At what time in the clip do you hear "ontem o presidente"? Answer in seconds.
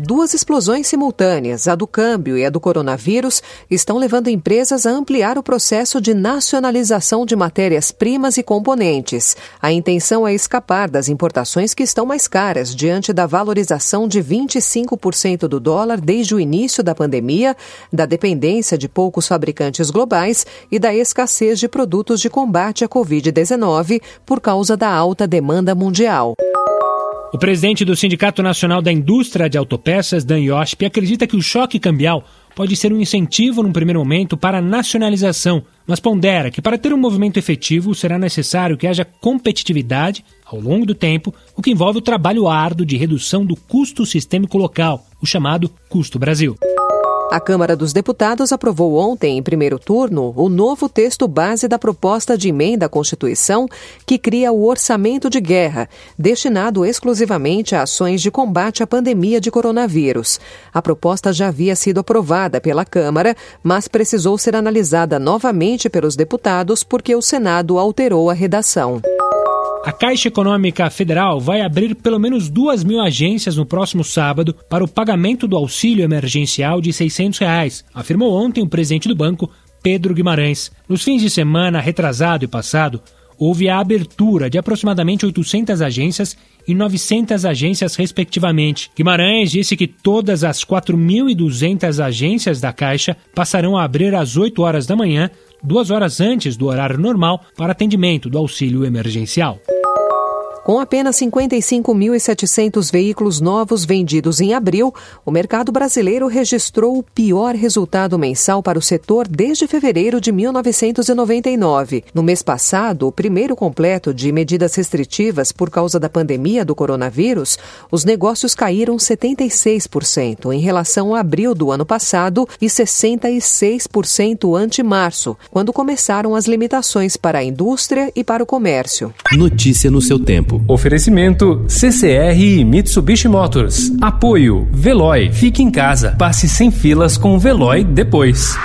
78.32-79.08